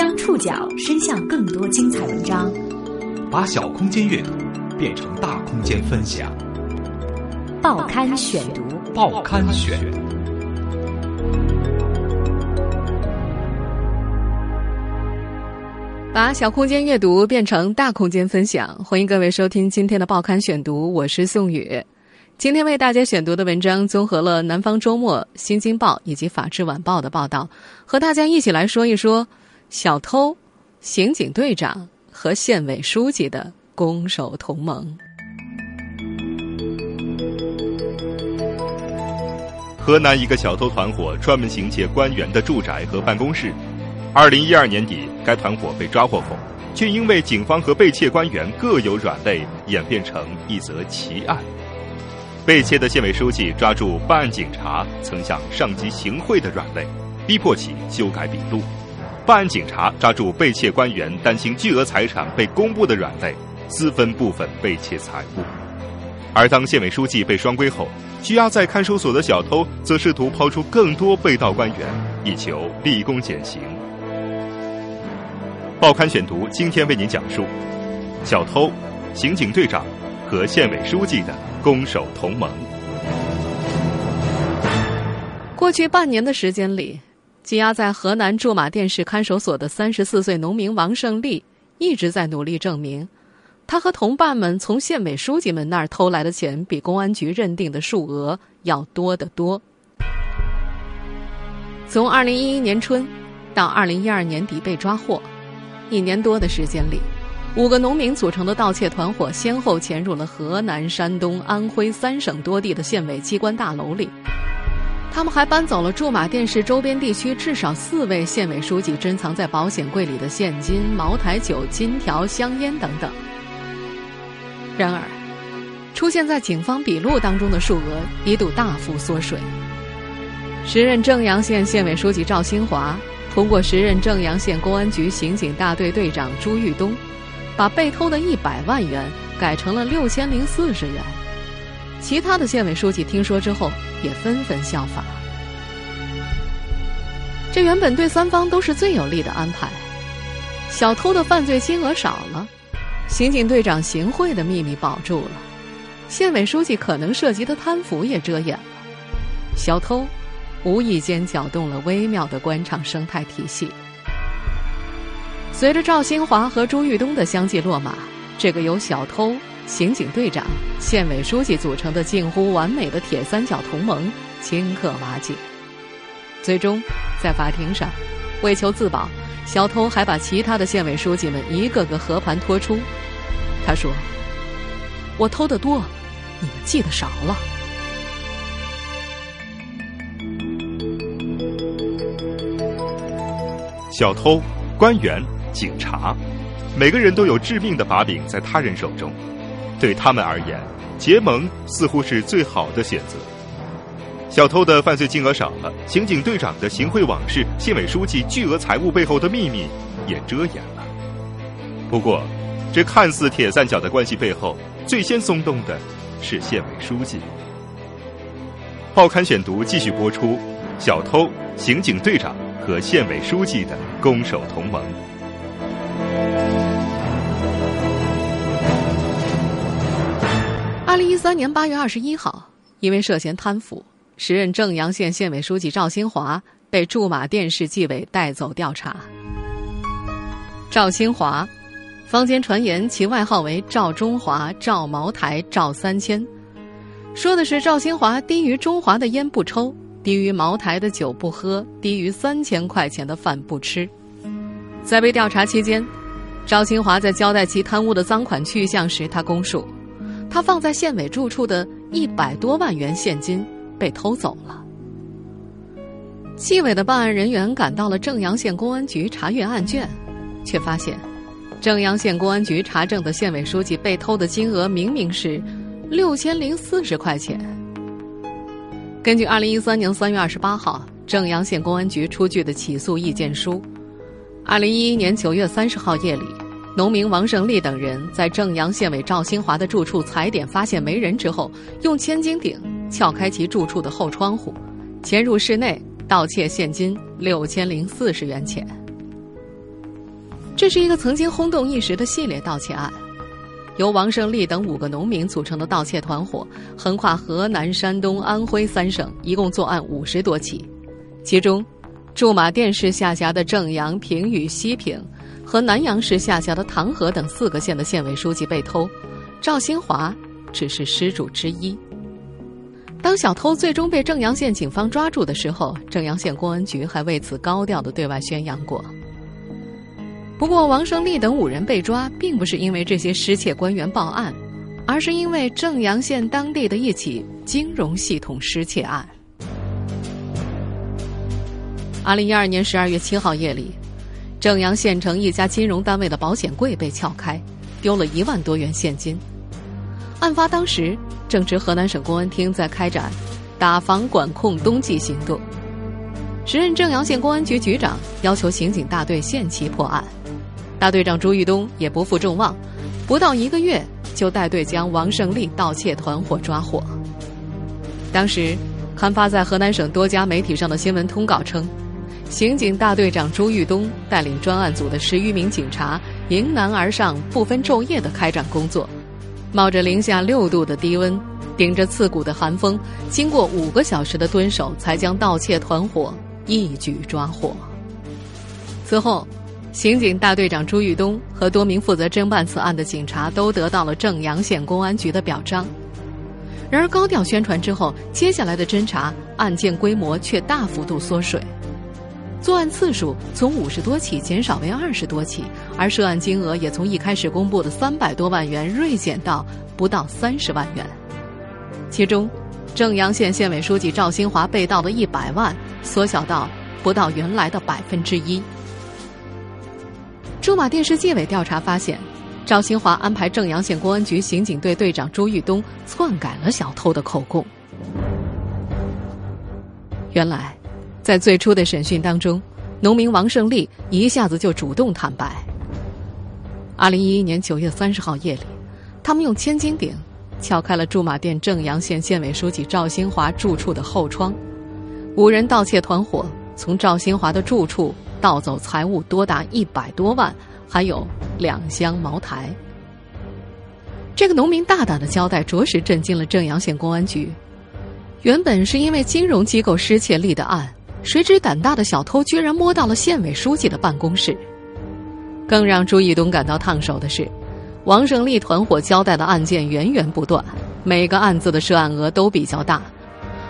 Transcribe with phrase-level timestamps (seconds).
[0.00, 2.50] 将触角伸向更多精彩文章，
[3.30, 4.30] 把小空间阅读
[4.78, 6.32] 变成大空间分享。
[7.60, 8.62] 报刊选读，
[8.94, 9.78] 报刊选。
[16.14, 21.84] 把小空间阅读变成大空间分享，欢迎各位收听今天的报刊选读，我是宋宇。
[22.38, 27.46] 今天为大家选读的文章综合了《南方周末》《新京报》以及《法制晚报》的报道，
[27.84, 29.28] 和大家一起来说一说
[29.70, 30.36] 小偷、
[30.80, 34.98] 刑警队长和县委书记的攻守同盟。
[39.78, 43.52] 河南一个小偷团伙专门行窃官员的住宅和办公室。
[44.12, 46.36] 二零一二年底，该团伙被抓获后，
[46.74, 51.38] 却因为警方和被窃官员各有软肋，演变成一则奇案。
[52.44, 56.84] 被窃的县委书记抓住办案警察曾向上级行贿的软肋，
[57.24, 58.58] 逼迫其修改笔录；
[59.26, 63.34] 办案警察抓住被窃官员担心巨额财产被公布的软肋，
[63.68, 65.42] 私分部分被窃财物。
[66.34, 67.86] 而当县委书记被双规后，
[68.22, 71.78] 拘押在看守所的小偷则试图抛出更多被盗官员，
[72.24, 73.60] 以求立功减刑。
[75.80, 77.44] 报刊选读今天为您讲述：
[78.24, 78.70] 小偷、
[79.14, 79.84] 刑警队长
[80.28, 81.34] 和县委书记的。
[81.62, 82.48] 攻守同盟。
[85.54, 86.98] 过去半年的时间里，
[87.44, 91.42] 羁押在河南驻马店市看守所的三十四岁农民王胜利
[91.78, 93.08] 一直在努力证明，
[93.66, 99.60] 他和同伴们从县委书记们那儿偷来的钱比公安局认定的数额要多得多。
[101.88, 103.06] 从二零一一年春
[103.54, 105.20] 到二零一二年底被抓获，
[105.88, 107.00] 一年多的时间里。
[107.56, 114.08] 五个农民组成的盗窃团伙先后潜入了河南、山东、安徽三省多地的县委机关大楼里。
[115.12, 123.10] 他们还搬走了驻马店市周边地区至少四位县委书记珍藏在保险柜里的现金、茅台酒、金条、香烟等等。
[124.78, 125.02] 然而，
[125.94, 129.38] 出现在警方笔录当中的数额一度大幅缩水。
[130.64, 132.96] 时任正阳县县委书记赵新华
[133.34, 136.94] 通过时任正阳县公安局刑警大队队长朱玉东。
[137.56, 139.04] 把被偷的一百万元
[139.38, 140.94] 改成了六千零四十元，
[142.00, 143.70] 其他的县委书记听说之后
[144.02, 145.04] 也纷纷效仿。
[147.52, 149.68] 这原本对三方都是最有利的安排，
[150.70, 152.46] 小偷的犯罪金额少了，
[153.08, 155.30] 刑警队长行贿的秘密保住了，
[156.08, 158.62] 县委书记可能涉及的贪腐也遮掩了，
[159.56, 160.06] 小偷
[160.62, 163.68] 无意间搅动了微妙的官场生态体系。
[165.52, 167.94] 随着赵新华和朱玉东的相继落马，
[168.38, 169.34] 这个由小偷、
[169.70, 170.44] 刑警队长、
[170.80, 174.10] 县委书记组成的近乎完美的铁三角同盟
[174.42, 175.32] 顷刻瓦解。
[176.42, 176.82] 最终，
[177.22, 177.88] 在法庭上，
[178.42, 179.08] 为求自保，
[179.46, 182.76] 小偷还把其他的县委书记们一个个和盘托出。
[183.64, 183.92] 他说
[185.16, 185.80] ：“我偷的多，
[186.40, 187.36] 你们记得少了。”
[193.96, 194.42] 小偷、
[194.76, 195.22] 官员。
[195.52, 196.16] 警察，
[196.78, 199.12] 每个人都有致命的把柄在他人手中，
[199.80, 200.60] 对他们而言，
[200.98, 203.16] 结盟似乎是最好的选择。
[204.28, 209.66] 小偷的犯罪金额少了，刑警队长的行贿往事，县委书记巨额财物背后的秘密
[210.06, 210.84] 也遮掩了。
[211.90, 212.22] 不过，
[212.72, 215.76] 这看似铁三角的关系背后，最先松动的
[216.22, 217.18] 是县委书记。
[218.94, 220.38] 报刊选读继续播出：
[220.78, 224.80] 小偷、刑警队长和县委书记的攻守同盟。
[231.00, 232.46] 零一三年八月二十一号，
[232.80, 233.82] 因为涉嫌贪腐，
[234.18, 238.94] 时任正阳县县委书记赵新华被驻马店市纪委带走调查。
[240.70, 241.48] 赵新华，
[242.06, 246.22] 坊间传言其外号为赵中华、赵茅台、赵三千，
[247.14, 253.88] 说的是赵新华低于中华的烟不抽，低于茅台的酒不喝，低于三千块钱的饭不吃。
[254.82, 255.82] 在被调查期间，
[256.44, 259.66] 赵新华在交代其贪污的赃款去向时，他供述。
[260.30, 263.44] 他放在县委住处的一百多万元现金
[263.78, 264.64] 被偷走了。
[266.36, 269.86] 纪委的办案人员赶到了正阳县公安局查阅案卷，
[270.44, 270.98] 却发现，
[271.60, 275.42] 正阳县公安局查证的县委书记被偷的金额明明是
[275.90, 277.38] 六千零四十块钱。
[279.02, 283.60] 根据二零一三年三月二十八号正阳县公安局出具的起诉意见书，
[284.44, 286.24] 二零一一年九月三十号夜里。
[286.76, 291.50] 农民王胜利等人在正阳县委赵新华的住处踩点，发现没人之后，
[291.82, 292.58] 用千斤顶
[292.88, 294.54] 撬开其住处的后窗户，
[295.02, 298.66] 潜入室内盗窃现金六千零四十元钱。
[300.56, 302.92] 这是一个曾经轰动一时的系列盗窃案，
[303.76, 306.46] 由王胜利等五个农民组成的盗窃团伙，
[306.78, 310.64] 横跨河南、山东、安徽三省，一共作案五十多起。
[311.24, 311.64] 其中，
[312.14, 315.02] 驻马店市下辖的正阳、平舆、西平
[315.50, 318.88] 和南阳市下辖的唐河等四个县的县委书记被偷，
[319.40, 320.14] 赵新华
[320.52, 321.76] 只是失主之一。
[323.02, 328.80] 当小偷最终被正阳县警方抓住的时候，正阳县公安局还为此高调的对外宣扬过。
[330.38, 334.32] 不过，王胜利等五人被抓，并不是因为这些失窃官员报案，
[334.86, 339.04] 而是因为正阳县当地的一起金融系统失窃案。
[342.04, 343.72] 二零一二年十二月七号夜里，
[344.40, 347.38] 正阳县城一家金融单位的保险柜被撬开，
[347.82, 349.18] 丢了一万多元现金。
[350.18, 350.96] 案发当时，
[351.28, 353.10] 正值河南省公安厅在开展
[353.58, 355.38] 打防管控冬季行动，
[356.46, 360.02] 时任正阳县公安局局长要求刑警大队限期破案。
[360.78, 362.56] 大队长朱玉东也不负众望，
[363.06, 363.84] 不到一个月
[364.14, 366.82] 就带队将王胜利盗窃团伙抓获。
[368.10, 368.56] 当时，
[368.96, 371.68] 刊发在河南省多家媒体上的新闻通告称，
[372.30, 378.88] 刑警大队长朱玉东带领专案组的十余名警察迎难而上，不分昼夜的开展工作，
[379.52, 381.18] 冒着零下六度的低温，
[381.56, 382.78] 顶着刺骨的寒风，
[383.10, 386.14] 经过五个小时的蹲守，才将盗窃团伙
[386.46, 387.54] 一举抓获。
[388.86, 389.26] 此后。
[389.72, 395.64] 刑警大队长朱玉东和多名负责侦办此案的警察都得到了正阳县公安局的表彰。
[396.68, 401.40] 然而，高调宣传之后，接下来的侦查案件规模却大幅度缩水，
[402.40, 405.44] 作案次数从五十多起减少为二十多起，
[405.76, 409.44] 而涉案金额也从一开始公布的三百多万元锐减到
[409.76, 410.84] 不到三十万元。
[411.90, 412.28] 其中，
[412.74, 416.48] 正阳县县委书记赵新华被盗的一百万缩小到
[416.82, 418.42] 不到原来的百分之一。
[420.40, 421.98] 驻马店市纪委调查发现，
[422.46, 427.44] 赵新华安排正阳县公安局刑警队队长朱玉东篡改了小偷的口供。
[430.12, 430.56] 原来，
[431.10, 432.40] 在最初的审讯当中，
[432.80, 435.44] 农民王胜利一下子就主动坦白。
[436.76, 438.42] 二零一一年九月三十号夜里，
[439.02, 439.92] 他们用千斤顶
[440.40, 444.32] 撬开了驻马店正阳县县委书记赵新华住处的后窗，
[445.16, 446.24] 五人盗窃团伙
[446.54, 447.92] 从赵新华的住处。
[448.20, 450.32] 盗走财物多达一百多万，
[450.68, 451.04] 还有
[451.38, 452.54] 两箱茅台。
[454.14, 457.28] 这个农民大胆的交代，着实震惊了正阳县公安局。
[458.20, 460.70] 原本是因为金融机构失窃立的案，
[461.02, 464.36] 谁知胆大的小偷居然摸到了县委书记的办公室。
[465.48, 467.28] 更让朱义东感到烫手的是，
[467.84, 470.44] 王胜利团伙交代的案件源源不断，
[470.84, 472.82] 每个案子的涉案额都比较大，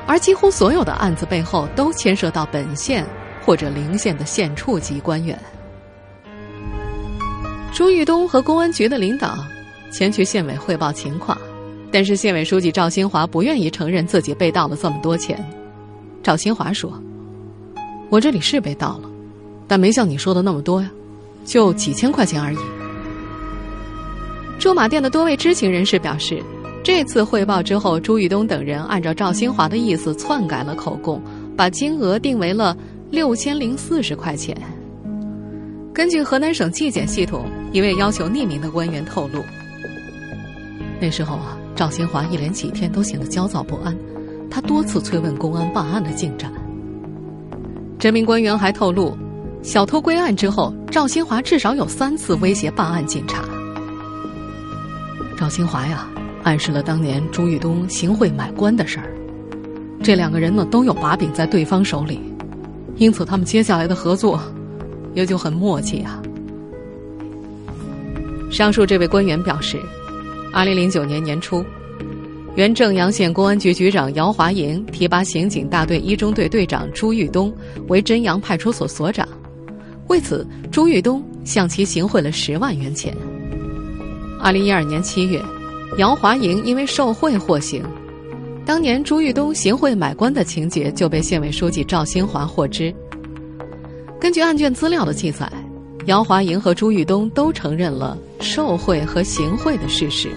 [0.06, 3.04] 而几乎所有的案子背后都牵涉到本县。
[3.42, 5.36] 或者邻县的县处级官员，
[7.72, 9.38] 朱玉东和公安局的领导
[9.90, 11.36] 前去县委汇报情况，
[11.90, 15.42] 但是县委书记赵新华不愿意承认自己被盗了这么多钱。
[16.22, 16.92] 赵新华说
[18.10, 19.08] ：“我这里是被盗了，
[19.66, 20.90] 但没像你说的那么多呀，
[21.44, 22.58] 就几千块钱而已。”
[24.60, 26.42] 驻马店的多位知情人士表示，
[26.84, 31.22] 这次汇报之后，朱玉东等人按照赵新华的意思篡改了口供，
[31.56, 32.76] 把金额定为了。
[33.10, 34.56] 六千零四十块钱。
[35.92, 39.42] 根据河南省纪检系统一位要求匿名的官员透露，
[41.00, 43.98] 那时候啊，赵新华一连几天都显得焦躁不安，
[44.48, 46.52] 他多次催问公安办案的进展。
[48.00, 49.14] 这名官员还透露，
[49.62, 53.44] 小偷归案之后，赵新华至少有三次威胁办案警察。
[55.36, 56.08] 赵新华呀，
[56.42, 59.12] 暗示了当年朱玉东行贿买官的事儿，
[60.02, 62.18] 这两个人呢都有把柄在对方手里。
[62.96, 64.40] 因此，他们接下来的合作
[65.12, 66.22] 也就很默契啊。
[68.50, 69.78] 上述这位官员表示，
[70.54, 71.62] 二零零九年年初，
[72.60, 77.50] 原正阳县公安局局长姚华营提拔刑警大队一中队队长朱玉东
[77.88, 79.26] 为真阳派出所所长，
[80.08, 83.16] 为此，朱玉东向其行贿了十万元钱。
[84.38, 85.40] 二零一二年七月，
[85.96, 87.82] 姚华营因为受贿获刑。
[88.66, 92.94] 当年朱玉东行贿买官的情节就被县委书记赵新华获知。
[94.20, 95.50] 根据案卷资料的记载，
[96.04, 100.28] 姚华营和朱玉东都承认了受贿和行贿的事实。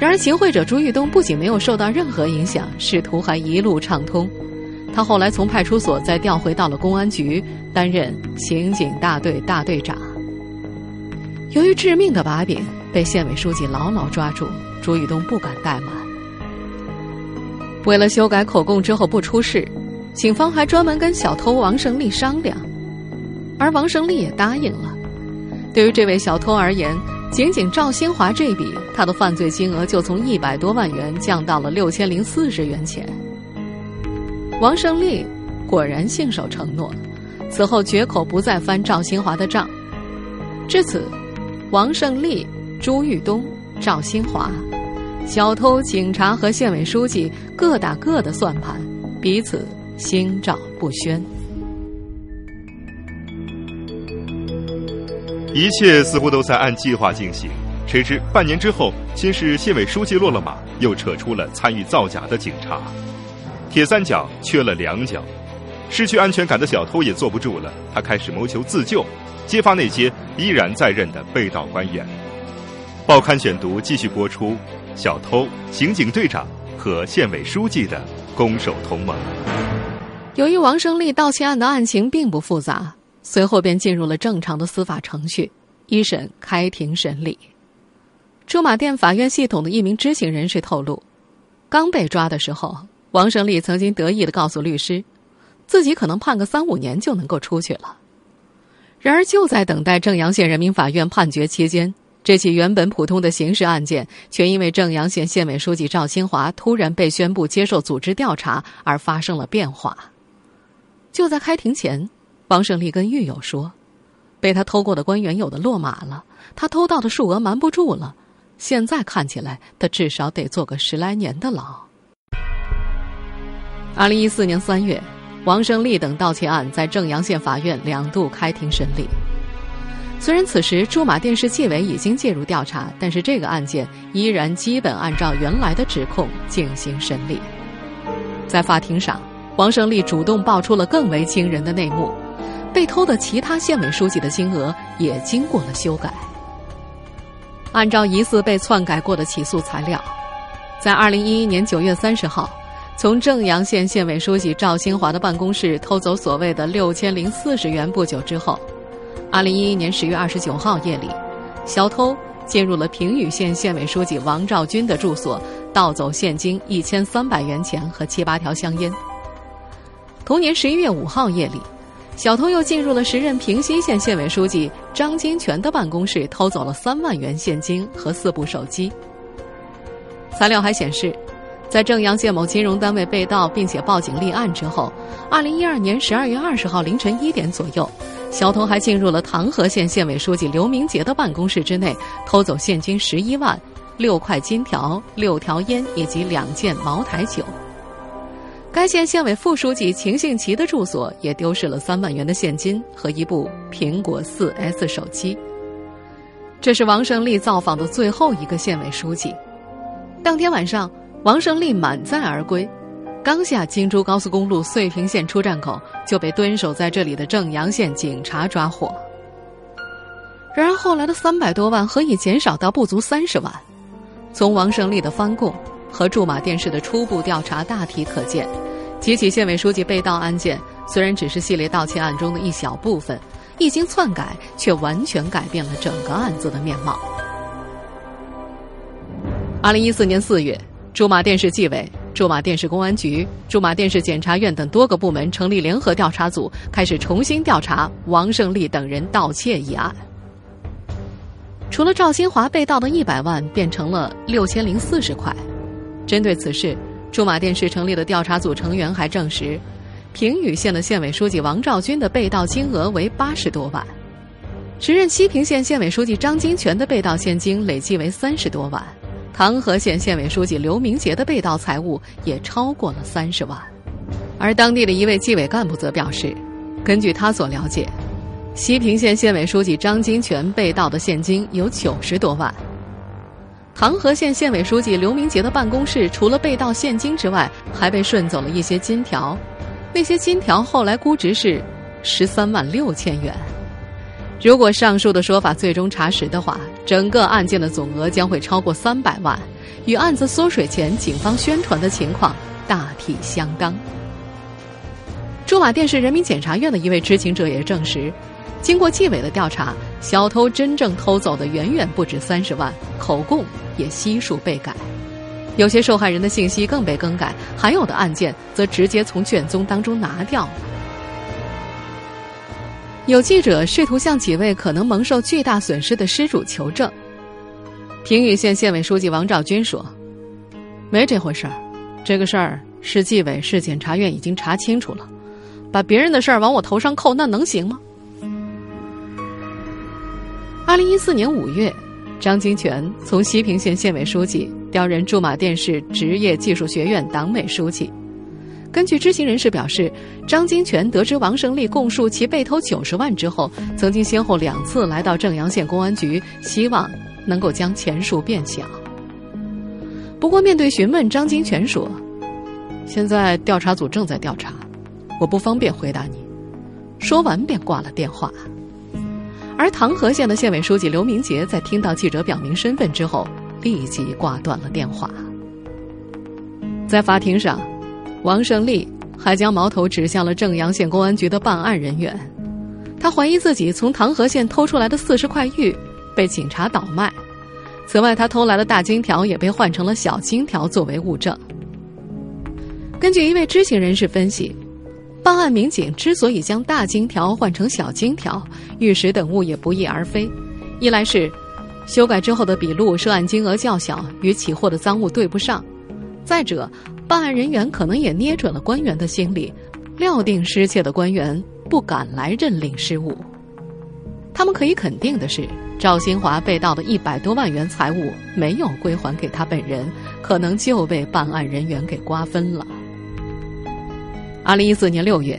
[0.00, 4.26] 然而，行贿者朱玉东不仅没有受到任何影响，仕途还一路畅通。
[4.94, 9.98] 他后来从派出所再调回到了公安局，担任刑警大队大队长。
[11.50, 14.48] 由于致命的把柄被县委书记牢牢抓住，
[14.80, 15.92] 朱玉东不敢怠慢。
[17.84, 19.68] 为了修改口供之后不出事，
[20.14, 22.56] 警方还专门跟小偷王胜利商量，
[23.58, 24.96] 而王胜利也答应了。
[25.74, 26.96] 对于这位小偷而言，
[27.30, 33.08] 仅仅赵新华这笔，他的犯罪金额就从一百多万元降到了六千零四十元钱。
[34.60, 35.24] 王胜利
[35.66, 36.92] 果然信守承诺，
[37.48, 39.70] 此后绝口不再翻赵新华的账。
[40.68, 41.04] 至此，
[41.70, 42.44] 王胜利、
[42.80, 43.44] 朱玉东、
[43.80, 44.50] 赵新华，
[45.24, 48.80] 小偷、警察和县委书记各打各的算盘，
[49.20, 49.64] 彼此
[49.96, 51.24] 心照不宣。
[55.52, 57.50] 一切似乎都在按计划进行，
[57.86, 62.80] 谁知半年之后，先是县委书记落了马，又扯出了参与造假的警察，
[63.68, 65.22] 铁三角缺了两角，
[65.90, 69.04] 失去安全感的小偷也坐不住了，他开始谋求自救，
[69.46, 72.06] 揭发那些依然在任的被盗官员。
[73.06, 74.56] 报刊选读继续播出：
[74.94, 76.46] 小偷、刑警队长
[76.78, 78.00] 和县委书记的
[78.36, 79.16] 攻守同盟。
[80.36, 82.94] 由于王胜利盗窃案的案情并不复杂。
[83.22, 85.50] 随后便进入了正常的司法程序，
[85.86, 87.38] 一审开庭审理。
[88.46, 91.00] 驻马店法院系统的一名知情人士透露，
[91.68, 92.76] 刚被抓的时候，
[93.12, 95.04] 王胜利曾经得意的告诉律师，
[95.66, 97.96] 自己可能判个三五年就能够出去了。
[98.98, 109.96] 然而，就在等待正阳县人民法院判决期间，这起原本普通的刑事案件，却因为正阳县县委书记赵新华突然被宣布接受组织调查而发生了变化。
[111.12, 112.10] 就在开庭前。
[112.50, 113.70] 王胜利跟狱友说
[114.40, 116.24] ：“被他偷过的官员有的落马了，
[116.56, 118.12] 他偷盗的数额瞒不住了。
[118.58, 121.62] 现在看起来，他至少得坐个十来年的牢。”
[123.94, 125.00] 二零一四年三月，
[125.44, 129.06] 王胜利等盗窃案在正阳县法院两度开庭审理。
[130.18, 137.38] 虽然此时驻马店市纪委已经介入调查，但是这个案件依然基本按照原来的指控进行审理。
[138.48, 139.22] 在法庭上，
[139.54, 142.12] 王胜利主动爆出了更为惊人的内幕。
[142.72, 146.12] 被偷的其他县委书记的金额也经过了修改。
[147.72, 150.02] 按照疑似被篡改过的起诉材料，
[150.80, 152.50] 在二零一一年九月三十号，
[152.96, 158.58] 从正阳县县委书记赵新华的办公室偷走所谓的六千零四十元不久之后，
[159.30, 161.08] 二零一一年十月二十九号夜里，
[161.64, 165.40] 小偷进入了平舆县县委书记王兆军的住所，
[165.72, 168.92] 盗走现金一千三百元钱和七八条香烟。
[170.24, 171.60] 同年十一月五号夜里。
[172.20, 178.92] 小偷又进入了时任平西县县委书记张金泉的办公室，偷走了三万元现金和四部手机。
[180.38, 181.18] 材料还显示，
[181.70, 184.92] 在正阳县某金融单位被盗并且报警立案之后，
[185.30, 187.90] 二零一二年十二月二十号凌晨一点左右，
[188.30, 191.96] 小偷还进入了唐河县县委书记刘明杰的办公室之内，
[192.26, 193.58] 偷走现金十一万、
[193.96, 197.42] 六块金条、六条烟以及两件茅台酒。
[198.72, 205.36] 该县县委副书记秦信奇的住所也丢失了三万元的现金和一部苹果四 S 手机。
[206.60, 209.34] 这是王胜利造访的最后一个县委书记。
[210.22, 210.88] 当天晚上，
[211.24, 212.68] 王胜利满载而归，
[213.24, 218.94] 刚下京珠高速公路遂平县出站口，就被蹲守在这里的正阳县警察抓获。
[220.54, 223.52] 然而后来的三百多万何以减少到不足三十万？
[224.32, 225.52] 从王胜利的翻供。
[225.90, 228.48] 和驻马店市的初步调查大体可见，
[229.00, 233.18] 几起县委书记被盗案件虽然只是系列盗窃案中的一小部分，
[233.58, 236.98] 一经篡改，却完全改变了整个案子的面貌。
[239.62, 240.58] 二零一四年四月，
[240.94, 249.94] 驻马店市纪委、驻马店市公安局、驻马店市检察院等多个部门成立联合调查组，开始重新调查王胜利等人盗窃一案。
[251.70, 255.34] 除了赵新华被盗的一百万变成了六千零四十块。
[256.10, 256.76] 针对此事，
[257.12, 259.56] 驻马店市成立的调查组成员还证实，
[260.12, 263.86] 平舆县的县委书记王兆军的被盗金额为八十多万，
[264.80, 268.84] 时任西平县县委书记张金泉的被盗现金累计为三十多万，
[269.32, 273.56] 唐河县县委书记刘明杰的被盗财物也超过了三十万，
[274.36, 276.36] 而当地的一位纪委干部则表示，
[276.84, 277.88] 根据他所了解，
[278.56, 282.52] 西平县县委书记张金泉被盗的现金有九十多万。
[283.74, 289.36] 唐河县县委书记刘明杰的办公室，除了被盗现金之外，还被顺走了一些金条。
[289.94, 291.62] 那些金条后来估值是
[292.02, 293.34] 十三万六千元。
[294.42, 299.38] 如果上述的说法最终查实的话，整个案件的总额将会超过三百万，
[299.86, 302.34] 与案子缩水前警方宣传的情况
[302.68, 303.74] 大体相当。
[305.46, 308.12] 驻马店市人民检察院的一位知情者也证实。
[308.62, 313.44] 经过纪委的调查，小偷真正偷走的远远不止三十万，口供
[313.76, 314.72] 也悉数被改，
[315.56, 320.50] 有些受害人的信息更被更改，还有的案件则直接从卷宗当中拿掉了。
[323.06, 326.88] 有记者试图向几位可能蒙受巨大损失的失主求证。
[328.04, 329.84] 平舆县县委书记王兆军说
[330.90, 331.52] ：“没这回事儿，
[332.04, 335.08] 这个事儿市纪委、市检察院已经查清楚了，
[335.72, 337.78] 把别人的事儿往我头上扣，那能行吗？”
[340.66, 341.74] 二零一四年五月，
[342.20, 347.90] 张金泉从西平县县委书记调任驻马店市职业技术学院党委书记。
[348.70, 349.90] 根据知情人士表示，
[350.28, 356.88] 张金泉得知王胜利供述其被偷九十万之后，曾经先后两次来到正阳县公安局，希望
[357.26, 358.62] 能够将钱数变小。
[360.20, 361.90] 不过，面对询问，张金泉说
[362.86, 364.52] ：“现在调查组正在调查，
[365.20, 366.18] 我不方便回答你。”
[367.00, 368.30] 说完便挂了电话。
[369.60, 373.28] 而唐河县的县委书记刘明杰在听到记者表明身份之后，
[373.60, 375.10] 立即挂断了电话。
[376.88, 377.60] 在法庭上。
[378.22, 378.88] 王胜利
[379.18, 382.18] 还将矛头指向了正阳县公安局的办案人员，
[382.98, 385.76] 他怀疑自己从唐河县偷出来的四十块玉
[386.16, 387.12] 被警察倒卖。
[387.86, 391.38] 此外，他偷来的大金条也被换成了小金条作为物证。
[392.98, 394.56] 根据一位知情人士分析，
[395.22, 398.42] 办案民警之所以将大金条换成小金条，
[398.78, 400.30] 玉石等物也不翼而飞：
[400.80, 401.30] 一来是
[401.86, 405.62] 修改之后的笔录涉案金额较小，与起获的赃物对不上；
[406.24, 406.70] 再者。
[407.06, 409.52] 办案人员可能也捏准了官员的心理，
[409.96, 413.12] 料定失窃的官员不敢来认领失物。
[414.32, 415.44] 他们可以肯定的是，
[415.76, 419.84] 赵新华被盗的一百多万元财物没有归还给他本人，
[420.22, 422.64] 可能就被办案人员给瓜分了。
[424.42, 425.38] 二零一四年六月，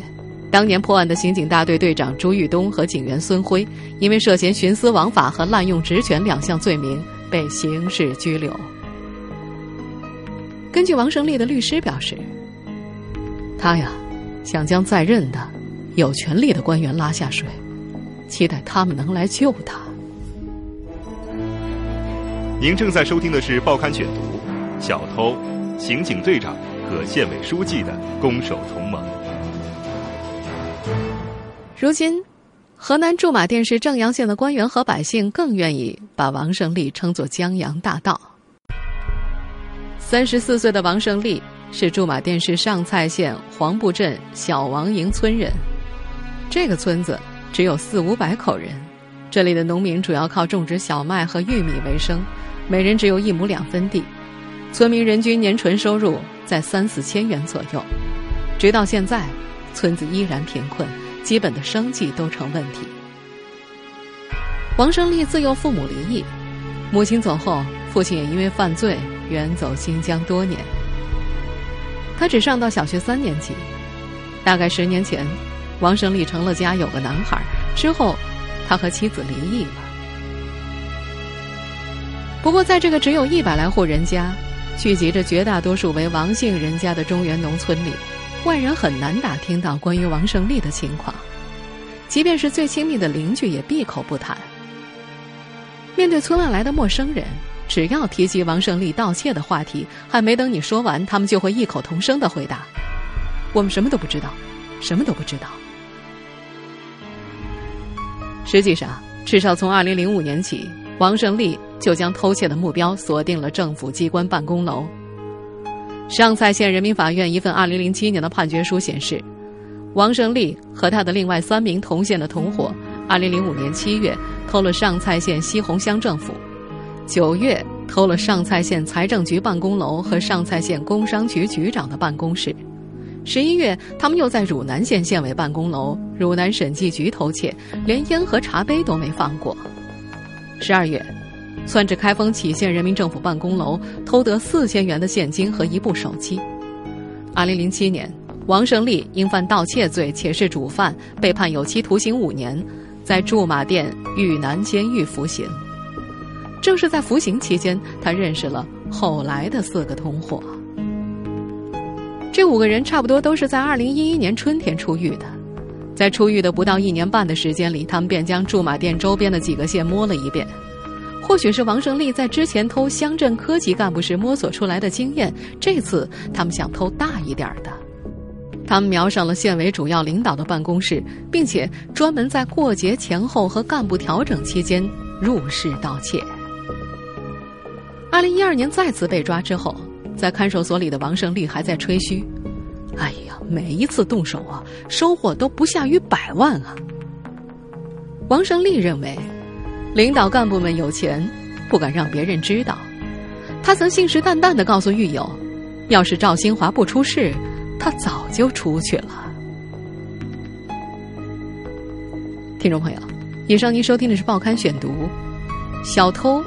[0.52, 3.68] 当年破案的刑警大队队长朱玉东和警员孙辉，
[4.00, 8.58] 因为涉嫌徇私枉法和滥用职权两项罪名，被刑事拘留。
[10.72, 12.18] 根据王胜利的律师表示，
[13.58, 13.92] 他呀
[14.44, 15.40] 想将在任的
[15.96, 17.48] 有权力的官员拉下水，
[18.30, 19.80] 期待他们能来救他。
[22.62, 24.22] 您正在收听的是《报刊选读》，
[24.82, 25.36] 小偷、
[25.78, 26.56] 刑警队长
[26.92, 29.02] 和县委书记的攻守同盟。
[31.80, 32.22] 如今，
[32.76, 38.20] 河南驻马店市正阳县的官员和百姓更愿意把王胜利称作江洋大盗。
[39.98, 45.50] 三十四岁的王胜利是驻马店市上蔡县黄埠镇小王营村人。
[46.50, 47.18] 这个村子
[47.54, 48.70] 只有四五百口人，
[49.32, 52.22] 这里的农民主要靠种植小麦和玉米为生，
[52.68, 54.04] 每人只有一亩两分地，
[54.74, 56.18] 村民人均年纯收入
[56.52, 57.82] 在三四千元左右。
[58.60, 59.24] 直到现在，
[59.74, 60.86] 村子依然贫困，
[61.24, 62.80] 基本的生计都成问题。
[64.78, 66.26] 王胜利自幼父母离异，
[66.92, 68.98] 母亲走后，父亲也因为犯罪。
[69.30, 70.60] 远走新疆多年，
[72.20, 73.54] 他只上到小学三年级。
[74.44, 75.26] 大概十年前，
[75.80, 77.42] 王胜利成了家，有个男孩。
[77.78, 78.18] 之后，
[78.68, 79.72] 他和妻子离异了。
[82.44, 84.36] 不过，在这个只有一百来户人家、
[84.78, 87.92] 聚集着绝大多数为王姓人家的中原农村里，
[88.46, 91.14] 外人很难打听到关于王胜利的情况。
[92.08, 94.38] 即便是最亲密的邻居，也闭口不谈。
[95.96, 97.26] 面对村外来的陌生人。
[97.68, 102.66] 只要提及王胜利盗窃的话题，还没等你说完，他们就会异口同声的回答
[103.56, 104.30] ：“我们什么都不知道，
[104.82, 105.48] 什么都不知道。”
[108.44, 114.86] 实际上，至少从二零零五年起，王胜利就将偷窃的目标锁定了政府机关办公楼。
[116.08, 119.22] 上蔡县人民法院一份二零零七年的判决书显示，
[119.94, 122.74] 王胜利和他的另外三名同县的同伙，
[123.08, 124.16] 二零零五年七月
[124.48, 126.34] 偷了上蔡县西洪乡政府。
[127.08, 132.56] 九月偷了上蔡县财政局办公楼和上蔡县工商局局长的办公室，
[133.26, 137.54] 十一月他们又在汝南县县委办公楼、汝南审计局偷窃，
[137.86, 139.56] 连烟和茶杯都没放过。
[140.60, 141.04] 十二月，
[141.66, 146.40] 窜至开封杞县人民政府办公楼，偷得四千元的现金和一部手机。
[147.34, 148.12] 二零零七年，
[148.48, 152.62] 王胜利因犯盗窃罪且是主犯，被判有期徒刑五年，
[153.04, 155.46] 在驻马店豫南监狱服刑。
[156.62, 160.44] 正是在服刑期间，他认识了后来的四个同伙。
[162.34, 165.26] 这五个人差不多都是在二零一一年春天出狱的，
[165.96, 170.46] 在出狱的不到一年半的时间里，他们便将驻马店周边的几个县摸了一遍。
[171.22, 177.72] 或许是王胜利在之前偷乡镇科级干部时摸索出来的经验，这次他们想偷大一点的。
[178.68, 184.82] 他们瞄上了县委主要领导的办公室，并且专门在过节前后和干部调整期间
[185.22, 186.22] 入室盗窃。
[188.12, 189.76] 二零一二年再次被抓之后，
[190.16, 192.26] 在看守所里的王胜利还在吹嘘
[192.98, 196.76] ：“哎呀，每一次动手啊，收获都不下于百万啊！”
[198.30, 199.18] 王胜利认为，
[199.94, 201.22] 领导干部们有钱，
[201.68, 202.78] 不敢让别人知道。
[203.62, 205.30] 他曾信誓旦旦的告诉狱友，
[205.90, 207.34] 要是赵新华不出事，
[207.78, 209.30] 他早就出去了。
[212.58, 213.00] 听众朋友，
[213.48, 214.88] 以上您收听的是《报刊选读》，
[215.84, 216.42] 小偷、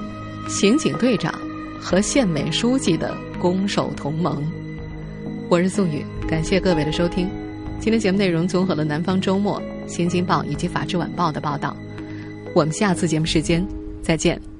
[0.49, 1.35] 刑警队长
[1.79, 4.43] 和县委书记的攻守同盟。
[5.51, 7.29] 我是宋宇，感谢各位的收听。
[7.79, 9.61] 今天节目内容综合了《南方周末》。
[9.87, 11.77] 《新京报》以及《法制晚报》的报道，
[12.55, 13.67] 我们下次节目时间
[14.03, 14.54] 再见。